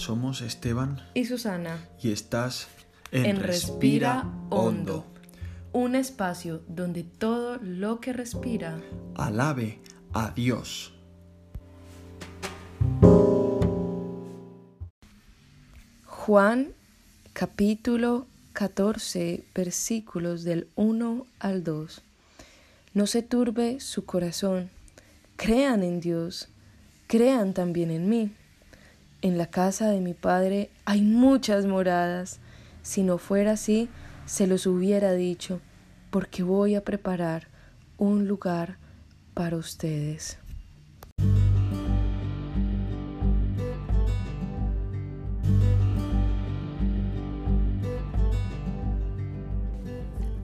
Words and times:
Somos 0.00 0.40
Esteban 0.40 0.98
y 1.12 1.26
Susana 1.26 1.86
y 2.02 2.10
estás 2.10 2.68
en, 3.12 3.26
en 3.26 3.40
Respira 3.40 4.26
Hondo, 4.48 5.04
un 5.72 5.94
espacio 5.94 6.62
donde 6.68 7.02
todo 7.04 7.58
lo 7.58 8.00
que 8.00 8.14
respira 8.14 8.80
alabe 9.14 9.82
a 10.14 10.30
Dios. 10.30 10.94
Juan 16.06 16.72
capítulo 17.34 18.26
14 18.54 19.44
versículos 19.54 20.44
del 20.44 20.68
1 20.76 21.26
al 21.40 21.62
2. 21.62 22.00
No 22.94 23.06
se 23.06 23.20
turbe 23.20 23.80
su 23.80 24.06
corazón, 24.06 24.70
crean 25.36 25.82
en 25.82 26.00
Dios, 26.00 26.48
crean 27.06 27.52
también 27.52 27.90
en 27.90 28.08
mí. 28.08 28.32
En 29.22 29.36
la 29.36 29.50
casa 29.50 29.90
de 29.90 30.00
mi 30.00 30.14
Padre 30.14 30.70
hay 30.86 31.02
muchas 31.02 31.66
moradas. 31.66 32.40
Si 32.80 33.02
no 33.02 33.18
fuera 33.18 33.52
así, 33.52 33.90
se 34.24 34.46
los 34.46 34.66
hubiera 34.66 35.12
dicho, 35.12 35.60
porque 36.08 36.42
voy 36.42 36.74
a 36.74 36.84
preparar 36.84 37.48
un 37.98 38.26
lugar 38.26 38.78
para 39.34 39.58
ustedes. 39.58 40.38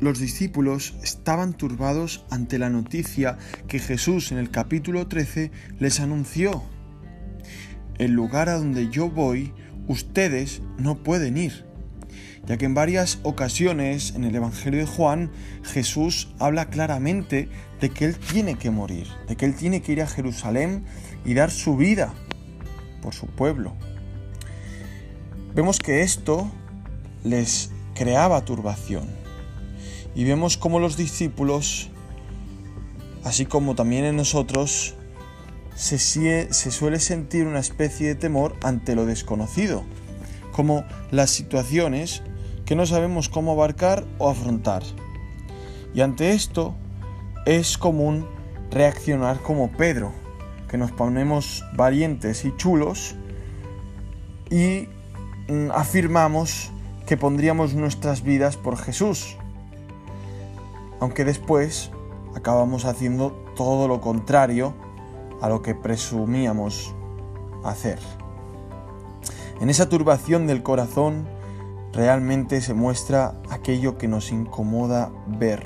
Los 0.01 0.19
discípulos 0.19 0.95
estaban 1.03 1.55
turbados 1.55 2.27
ante 2.31 2.59
la 2.59 2.69
noticia 2.69 3.39
que 3.69 3.79
Jesús 3.79 4.33
en 4.33 4.39
el 4.39 4.51
capítulo 4.51 5.07
13 5.09 5.51
les 5.79 6.01
anunció. 6.01 6.76
El 7.99 8.13
lugar 8.13 8.49
a 8.49 8.59
donde 8.59 8.91
yo 8.91 9.11
voy, 9.11 9.53
ustedes 9.89 10.63
no 10.79 10.97
pueden 10.97 11.37
ir, 11.37 11.65
ya 12.47 12.57
que 12.57 12.67
en 12.67 12.75
varias 12.75 13.21
ocasiones 13.23 14.15
en 14.15 14.25
el 14.25 14.35
Evangelio 14.35 14.81
de 14.81 14.87
Juan 14.87 15.31
Jesús 15.63 16.29
habla 16.39 16.69
claramente 16.69 17.49
de 17.81 17.91
que 17.91 18.05
Él 18.05 18.17
tiene 18.17 18.57
que 18.57 18.71
morir, 18.71 19.07
de 19.29 19.37
que 19.37 19.47
Él 19.47 19.55
tiene 19.55 19.83
que 19.83 19.93
ir 19.93 20.03
a 20.03 20.07
Jerusalén 20.07 20.85
y 21.25 21.35
dar 21.35 21.51
su 21.51 21.77
vida 21.77 22.13
por 23.03 23.15
su 23.15 23.27
pueblo. 23.27 23.75
Vemos 25.55 25.79
que 25.79 26.03
esto 26.03 26.51
les 27.25 27.71
creaba 27.95 28.45
turbación 28.45 29.07
y 30.15 30.25
vemos 30.25 30.57
cómo 30.57 30.81
los 30.81 30.97
discípulos, 30.97 31.91
así 33.25 33.47
como 33.47 33.75
también 33.75 34.05
en 34.05 34.17
nosotros, 34.17 34.95
se, 35.77 36.01
suele 36.51 36.99
sentir 36.99 37.47
una 37.47 37.61
especie 37.61 38.09
de 38.09 38.15
temor 38.17 38.57
ante 38.63 38.97
lo 38.97 39.07
desconocido, 39.07 39.85
como 40.53 40.85
las 41.13 41.31
situaciones 41.31 42.23
que 42.65 42.75
no 42.75 42.87
sabemos 42.87 43.29
cómo 43.29 43.53
abarcar 43.53 44.05
o 44.19 44.29
afrontar. 44.29 44.83
Y 45.95 46.01
ante 46.01 46.33
esto 46.33 46.75
es 47.45 47.79
común 47.79 48.27
reaccionar 48.73 49.41
como 49.41 49.71
Pedro, 49.71 50.13
que 50.69 50.79
nos 50.79 50.91
ponemos 50.91 51.65
valientes 51.75 52.45
y 52.45 52.57
chulos 52.57 53.15
y 54.51 54.89
mm, 55.49 55.71
afirmamos 55.73 56.73
que 57.07 57.17
pondríamos 57.17 57.75
nuestras 57.75 58.25
vidas 58.25 58.57
por 58.57 58.77
Jesús 58.77 59.37
aunque 61.01 61.25
después 61.25 61.91
acabamos 62.35 62.85
haciendo 62.85 63.33
todo 63.57 63.89
lo 63.89 64.01
contrario 64.01 64.75
a 65.41 65.49
lo 65.49 65.63
que 65.63 65.75
presumíamos 65.75 66.95
hacer. 67.65 67.99
En 69.61 69.71
esa 69.71 69.89
turbación 69.89 70.47
del 70.47 70.63
corazón 70.63 71.27
realmente 71.93 72.61
se 72.61 72.75
muestra 72.75 73.41
aquello 73.51 73.97
que 73.97 74.09
nos 74.09 74.31
incomoda 74.31 75.11
ver, 75.27 75.65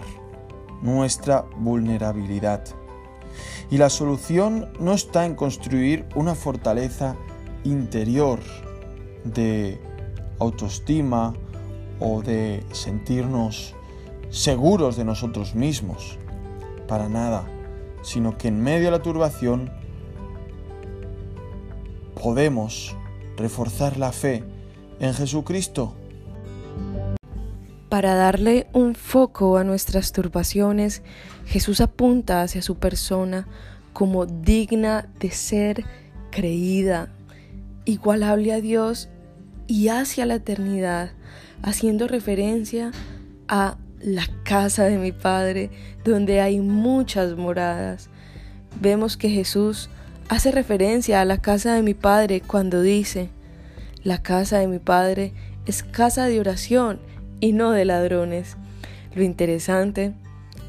nuestra 0.80 1.44
vulnerabilidad. 1.56 2.64
Y 3.70 3.78
la 3.78 3.90
solución 3.90 4.68
no 4.78 4.92
está 4.92 5.26
en 5.26 5.34
construir 5.34 6.06
una 6.14 6.34
fortaleza 6.34 7.16
interior 7.64 8.40
de 9.24 9.80
autoestima 10.38 11.34
o 11.98 12.22
de 12.22 12.64
sentirnos 12.72 13.74
seguros 14.30 14.96
de 14.96 15.04
nosotros 15.04 15.54
mismos, 15.54 16.18
para 16.88 17.08
nada, 17.08 17.44
sino 18.02 18.38
que 18.38 18.48
en 18.48 18.60
medio 18.62 18.86
de 18.86 18.90
la 18.90 19.02
turbación 19.02 19.70
podemos 22.20 22.96
reforzar 23.36 23.96
la 23.96 24.12
fe 24.12 24.44
en 25.00 25.14
Jesucristo. 25.14 25.94
Para 27.88 28.14
darle 28.14 28.68
un 28.72 28.94
foco 28.94 29.56
a 29.56 29.64
nuestras 29.64 30.12
turbaciones, 30.12 31.02
Jesús 31.46 31.80
apunta 31.80 32.42
hacia 32.42 32.62
su 32.62 32.76
persona 32.76 33.48
como 33.92 34.26
digna 34.26 35.08
de 35.18 35.30
ser 35.30 35.84
creída, 36.30 37.08
igualable 37.84 38.52
a 38.52 38.60
Dios 38.60 39.08
y 39.66 39.88
hacia 39.88 40.26
la 40.26 40.36
eternidad, 40.36 41.10
haciendo 41.62 42.06
referencia 42.06 42.92
a 43.48 43.76
la 44.00 44.26
casa 44.44 44.84
de 44.84 44.98
mi 44.98 45.12
Padre, 45.12 45.70
donde 46.04 46.40
hay 46.40 46.60
muchas 46.60 47.36
moradas. 47.36 48.08
Vemos 48.80 49.16
que 49.16 49.28
Jesús 49.28 49.90
hace 50.28 50.50
referencia 50.52 51.20
a 51.20 51.24
la 51.24 51.38
casa 51.38 51.74
de 51.74 51.82
mi 51.82 51.94
Padre 51.94 52.40
cuando 52.40 52.82
dice, 52.82 53.28
la 54.02 54.22
casa 54.22 54.58
de 54.58 54.68
mi 54.68 54.78
Padre 54.78 55.32
es 55.66 55.82
casa 55.82 56.26
de 56.26 56.40
oración 56.40 57.00
y 57.40 57.52
no 57.52 57.72
de 57.72 57.84
ladrones. 57.84 58.56
Lo 59.14 59.22
interesante 59.22 60.14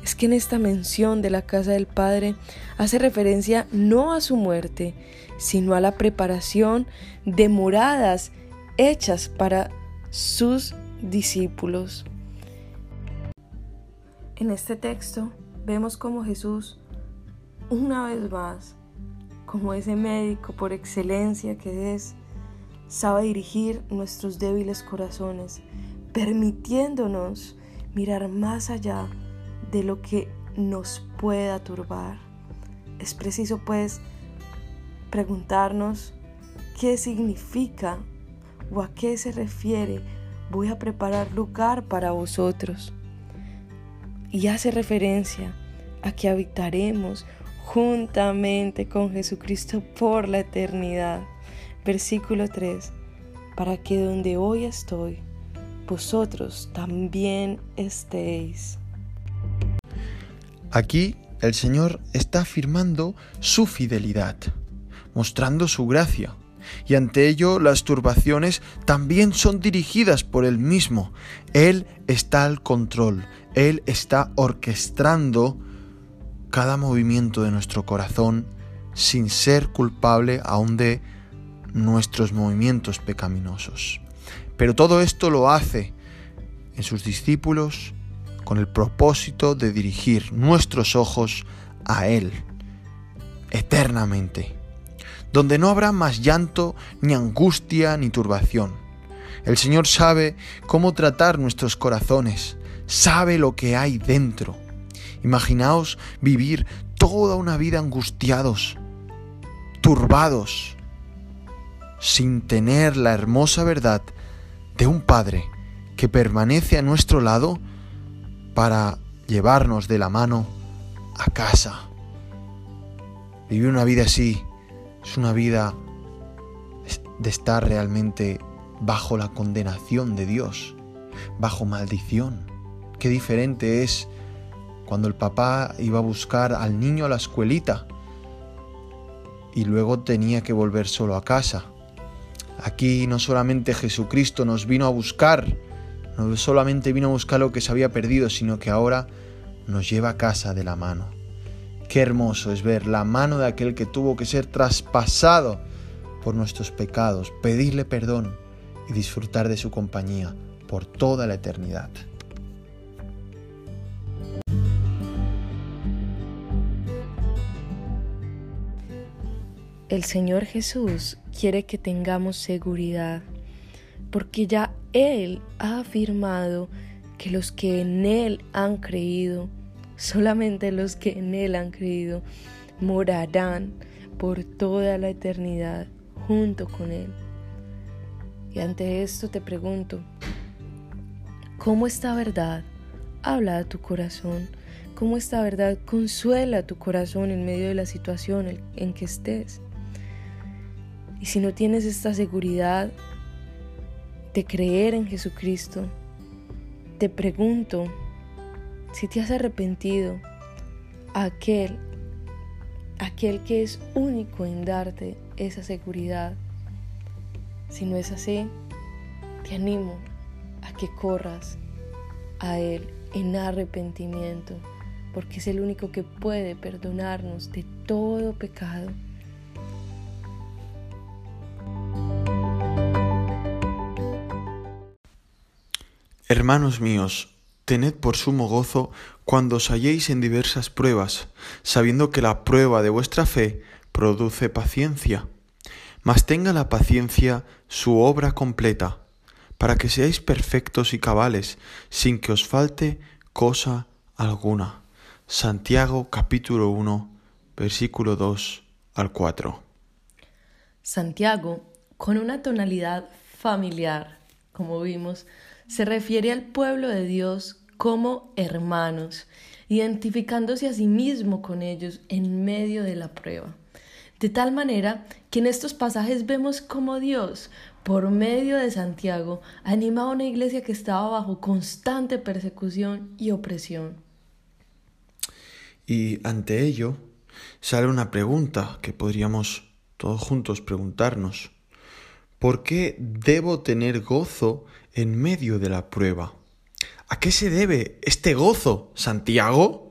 es 0.03 0.15
que 0.15 0.25
en 0.25 0.33
esta 0.33 0.59
mención 0.59 1.21
de 1.21 1.29
la 1.29 1.43
casa 1.43 1.71
del 1.71 1.85
Padre 1.85 2.35
hace 2.77 2.99
referencia 2.99 3.67
no 3.71 4.13
a 4.13 4.21
su 4.21 4.35
muerte, 4.35 4.93
sino 5.37 5.75
a 5.75 5.79
la 5.79 5.93
preparación 5.93 6.87
de 7.25 7.49
moradas 7.49 8.31
hechas 8.77 9.29
para 9.29 9.69
sus 10.09 10.75
discípulos. 11.01 12.05
En 14.41 14.49
este 14.49 14.75
texto 14.75 15.31
vemos 15.67 15.97
como 15.97 16.23
Jesús, 16.23 16.79
una 17.69 18.07
vez 18.07 18.31
más, 18.31 18.75
como 19.45 19.71
ese 19.75 19.95
médico 19.95 20.53
por 20.53 20.73
excelencia 20.73 21.59
que 21.59 21.93
es, 21.93 22.15
sabe 22.87 23.21
dirigir 23.21 23.83
nuestros 23.91 24.39
débiles 24.39 24.81
corazones, 24.81 25.61
permitiéndonos 26.11 27.55
mirar 27.93 28.29
más 28.29 28.71
allá 28.71 29.07
de 29.71 29.83
lo 29.83 30.01
que 30.01 30.27
nos 30.57 31.07
pueda 31.19 31.63
turbar. 31.63 32.17
Es 32.97 33.13
preciso 33.13 33.59
pues 33.63 34.01
preguntarnos 35.11 36.15
qué 36.79 36.97
significa 36.97 37.99
o 38.73 38.81
a 38.81 38.91
qué 38.95 39.17
se 39.17 39.33
refiere 39.33 40.01
voy 40.49 40.69
a 40.69 40.79
preparar 40.79 41.31
lugar 41.31 41.83
para 41.83 42.09
vosotros 42.09 42.91
y 44.31 44.47
hace 44.47 44.71
referencia 44.71 45.53
a 46.01 46.11
que 46.13 46.29
habitaremos 46.29 47.25
juntamente 47.65 48.87
con 48.87 49.11
Jesucristo 49.11 49.83
por 49.97 50.27
la 50.27 50.39
eternidad. 50.39 51.21
Versículo 51.85 52.47
3, 52.47 52.91
para 53.55 53.77
que 53.77 53.99
donde 53.99 54.37
hoy 54.37 54.65
estoy, 54.65 55.19
vosotros 55.87 56.69
también 56.73 57.59
estéis. 57.75 58.77
Aquí 60.71 61.15
el 61.41 61.53
Señor 61.53 61.99
está 62.13 62.41
afirmando 62.41 63.15
su 63.39 63.65
fidelidad, 63.65 64.37
mostrando 65.13 65.67
su 65.67 65.87
gracia, 65.87 66.35
y 66.87 66.95
ante 66.95 67.27
ello 67.27 67.59
las 67.59 67.83
turbaciones 67.83 68.61
también 68.85 69.33
son 69.33 69.59
dirigidas 69.59 70.23
por 70.23 70.45
Él 70.45 70.59
mismo. 70.59 71.11
Él 71.53 71.87
está 72.07 72.45
al 72.45 72.61
control, 72.61 73.25
Él 73.55 73.83
está 73.85 74.31
orquestando 74.35 75.57
cada 76.49 76.77
movimiento 76.77 77.43
de 77.43 77.51
nuestro 77.51 77.85
corazón 77.85 78.45
sin 78.93 79.29
ser 79.29 79.69
culpable 79.69 80.41
aún 80.43 80.77
de 80.77 81.01
nuestros 81.73 82.33
movimientos 82.33 82.99
pecaminosos. 82.99 84.01
Pero 84.57 84.75
todo 84.75 85.01
esto 85.01 85.29
lo 85.29 85.49
hace 85.49 85.93
en 86.75 86.83
sus 86.83 87.03
discípulos 87.03 87.93
con 88.43 88.57
el 88.57 88.67
propósito 88.67 89.55
de 89.55 89.71
dirigir 89.71 90.33
nuestros 90.33 90.95
ojos 90.95 91.45
a 91.85 92.07
Él 92.07 92.31
eternamente 93.49 94.61
donde 95.33 95.57
no 95.57 95.69
habrá 95.69 95.91
más 95.91 96.21
llanto, 96.21 96.75
ni 97.01 97.13
angustia, 97.13 97.97
ni 97.97 98.09
turbación. 98.09 98.73
El 99.45 99.57
Señor 99.57 99.87
sabe 99.87 100.35
cómo 100.67 100.93
tratar 100.93 101.39
nuestros 101.39 101.75
corazones, 101.75 102.57
sabe 102.91 103.37
lo 103.37 103.55
que 103.55 103.77
hay 103.77 103.97
dentro. 103.97 104.57
Imaginaos 105.23 105.97
vivir 106.19 106.67
toda 106.97 107.35
una 107.35 107.55
vida 107.55 107.79
angustiados, 107.79 108.77
turbados, 109.79 110.75
sin 112.01 112.41
tener 112.41 112.97
la 112.97 113.13
hermosa 113.13 113.63
verdad 113.63 114.01
de 114.77 114.87
un 114.87 114.99
Padre 115.01 115.45
que 115.95 116.09
permanece 116.09 116.77
a 116.77 116.81
nuestro 116.81 117.21
lado 117.21 117.59
para 118.55 118.97
llevarnos 119.25 119.87
de 119.87 119.97
la 119.97 120.09
mano 120.09 120.45
a 121.17 121.31
casa. 121.31 121.87
Vivir 123.49 123.69
una 123.69 123.85
vida 123.85 124.03
así 124.03 124.43
es 125.01 125.15
una 125.15 125.31
vida 125.31 125.73
de 127.19 127.29
estar 127.29 127.65
realmente 127.65 128.39
bajo 128.81 129.15
la 129.15 129.29
condenación 129.29 130.17
de 130.17 130.25
Dios, 130.25 130.75
bajo 131.39 131.63
maldición. 131.63 132.50
Qué 133.01 133.09
diferente 133.09 133.81
es 133.81 134.07
cuando 134.85 135.07
el 135.07 135.15
papá 135.15 135.73
iba 135.79 135.97
a 135.97 136.03
buscar 136.03 136.53
al 136.53 136.79
niño 136.79 137.05
a 137.05 137.09
la 137.09 137.15
escuelita 137.15 137.87
y 139.55 139.65
luego 139.65 140.01
tenía 140.01 140.41
que 140.41 140.53
volver 140.53 140.87
solo 140.87 141.15
a 141.15 141.23
casa. 141.23 141.65
Aquí 142.61 143.07
no 143.07 143.17
solamente 143.17 143.73
Jesucristo 143.73 144.45
nos 144.45 144.67
vino 144.67 144.85
a 144.85 144.91
buscar, 144.91 145.57
no 146.15 146.37
solamente 146.37 146.93
vino 146.93 147.07
a 147.07 147.11
buscar 147.11 147.39
lo 147.39 147.51
que 147.51 147.59
se 147.59 147.71
había 147.71 147.91
perdido, 147.91 148.29
sino 148.29 148.59
que 148.59 148.69
ahora 148.69 149.07
nos 149.65 149.89
lleva 149.89 150.09
a 150.09 150.17
casa 150.17 150.53
de 150.53 150.63
la 150.63 150.75
mano. 150.75 151.07
Qué 151.89 152.01
hermoso 152.01 152.51
es 152.51 152.61
ver 152.61 152.85
la 152.85 153.03
mano 153.03 153.39
de 153.39 153.47
aquel 153.47 153.73
que 153.73 153.87
tuvo 153.87 154.15
que 154.15 154.27
ser 154.27 154.45
traspasado 154.45 155.59
por 156.23 156.35
nuestros 156.35 156.69
pecados, 156.69 157.33
pedirle 157.41 157.83
perdón 157.83 158.35
y 158.87 158.93
disfrutar 158.93 159.49
de 159.49 159.57
su 159.57 159.71
compañía 159.71 160.35
por 160.67 160.85
toda 160.85 161.25
la 161.25 161.33
eternidad. 161.33 161.89
El 169.91 170.05
Señor 170.05 170.45
Jesús 170.45 171.17
quiere 171.37 171.63
que 171.63 171.77
tengamos 171.77 172.37
seguridad, 172.37 173.21
porque 174.09 174.47
ya 174.47 174.73
Él 174.93 175.41
ha 175.59 175.81
afirmado 175.81 176.69
que 177.17 177.29
los 177.29 177.51
que 177.51 177.81
en 177.81 178.05
Él 178.05 178.41
han 178.53 178.77
creído, 178.77 179.49
solamente 179.97 180.71
los 180.71 180.95
que 180.95 181.19
en 181.19 181.35
Él 181.35 181.55
han 181.55 181.71
creído, 181.71 182.21
morarán 182.79 183.73
por 184.17 184.45
toda 184.45 184.97
la 184.97 185.09
eternidad 185.09 185.87
junto 186.25 186.69
con 186.69 186.93
Él. 186.93 187.11
Y 188.53 188.59
ante 188.59 189.03
esto 189.03 189.29
te 189.29 189.41
pregunto, 189.41 189.99
¿cómo 191.57 191.85
esta 191.85 192.15
verdad 192.15 192.63
habla 193.23 193.57
a 193.57 193.65
tu 193.65 193.81
corazón? 193.81 194.47
¿Cómo 194.95 195.17
esta 195.17 195.43
verdad 195.43 195.77
consuela 195.83 196.65
tu 196.65 196.77
corazón 196.77 197.29
en 197.29 197.43
medio 197.43 197.67
de 197.67 197.75
la 197.75 197.85
situación 197.85 198.61
en 198.77 198.93
que 198.93 199.03
estés? 199.03 199.59
Y 201.21 201.27
si 201.27 201.39
no 201.39 201.53
tienes 201.53 201.85
esta 201.85 202.15
seguridad 202.15 202.91
de 204.33 204.43
creer 204.43 204.95
en 204.95 205.05
Jesucristo, 205.05 205.85
te 206.97 207.09
pregunto 207.09 207.85
si 208.91 209.07
te 209.07 209.21
has 209.21 209.29
arrepentido 209.29 210.19
a 211.13 211.25
aquel, 211.25 211.77
aquel 212.97 213.41
que 213.43 213.61
es 213.61 213.79
único 213.93 214.47
en 214.47 214.65
darte 214.65 215.15
esa 215.37 215.61
seguridad. 215.61 216.33
Si 217.69 217.85
no 217.85 217.97
es 217.97 218.11
así, 218.11 218.47
te 219.47 219.55
animo 219.55 219.99
a 220.63 220.73
que 220.73 220.87
corras 220.95 221.59
a 222.39 222.57
Él 222.57 222.89
en 223.13 223.35
arrepentimiento, 223.35 224.55
porque 225.13 225.37
es 225.37 225.47
el 225.47 225.59
único 225.59 225.91
que 225.91 226.01
puede 226.01 226.55
perdonarnos 226.55 227.51
de 227.51 227.63
todo 227.85 228.33
pecado 228.33 228.89
Hermanos 236.31 236.79
míos, 236.79 237.27
tened 237.65 237.93
por 237.95 238.15
sumo 238.15 238.47
gozo 238.47 238.89
cuando 239.25 239.57
os 239.57 239.69
halléis 239.69 240.09
en 240.09 240.21
diversas 240.21 240.69
pruebas, 240.69 241.27
sabiendo 241.61 242.09
que 242.09 242.21
la 242.21 242.45
prueba 242.45 242.81
de 242.81 242.89
vuestra 242.89 243.25
fe 243.25 243.63
produce 243.91 244.47
paciencia. 244.47 245.27
Mas 246.03 246.25
tenga 246.25 246.53
la 246.53 246.69
paciencia 246.69 247.43
su 247.67 247.99
obra 247.99 248.31
completa, 248.31 248.99
para 249.57 249.75
que 249.75 249.89
seáis 249.89 250.21
perfectos 250.21 250.93
y 250.93 250.99
cabales, 250.99 251.57
sin 251.89 252.17
que 252.17 252.31
os 252.31 252.47
falte 252.47 253.01
cosa 253.33 253.87
alguna. 254.15 254.83
Santiago 255.27 256.09
capítulo 256.09 256.69
1, 256.69 257.09
versículo 257.57 258.15
2 258.15 258.63
al 258.95 259.11
4. 259.11 259.61
Santiago, 260.81 261.65
con 261.97 262.17
una 262.17 262.41
tonalidad 262.41 263.09
familiar, 263.37 264.19
como 264.53 264.79
vimos, 264.79 265.25
se 265.71 265.85
refiere 265.85 266.33
al 266.33 266.41
pueblo 266.41 266.89
de 266.89 267.05
Dios 267.05 267.61
como 267.77 268.33
hermanos, 268.35 269.25
identificándose 269.69 270.67
a 270.67 270.73
sí 270.73 270.85
mismo 270.85 271.41
con 271.41 271.61
ellos 271.61 272.01
en 272.09 272.43
medio 272.43 272.83
de 272.83 272.97
la 272.97 273.13
prueba. 273.13 273.55
De 274.19 274.27
tal 274.27 274.51
manera 274.51 275.05
que 275.29 275.39
en 275.39 275.47
estos 275.47 275.73
pasajes 275.73 276.25
vemos 276.25 276.59
cómo 276.59 276.99
Dios, 276.99 277.51
por 277.83 278.09
medio 278.09 278.57
de 278.57 278.69
Santiago, 278.69 279.39
animaba 279.63 280.09
a 280.09 280.15
una 280.15 280.25
iglesia 280.25 280.61
que 280.61 280.73
estaba 280.73 281.07
bajo 281.07 281.39
constante 281.39 282.17
persecución 282.17 283.15
y 283.17 283.31
opresión. 283.31 283.95
Y 285.87 286.19
ante 286.27 286.65
ello 286.65 286.97
sale 287.61 287.87
una 287.87 288.11
pregunta 288.11 288.79
que 288.81 288.91
podríamos 288.91 289.71
todos 289.95 290.19
juntos 290.19 290.59
preguntarnos. 290.59 291.51
¿Por 292.41 292.63
qué 292.63 292.95
debo 292.97 293.59
tener 293.59 294.01
gozo 294.01 294.65
en 294.93 295.15
medio 295.15 295.59
de 295.59 295.69
la 295.69 295.91
prueba? 295.91 296.33
¿A 297.07 297.19
qué 297.19 297.31
se 297.31 297.51
debe 297.51 297.99
este 298.01 298.33
gozo, 298.33 298.91
Santiago? 298.95 299.90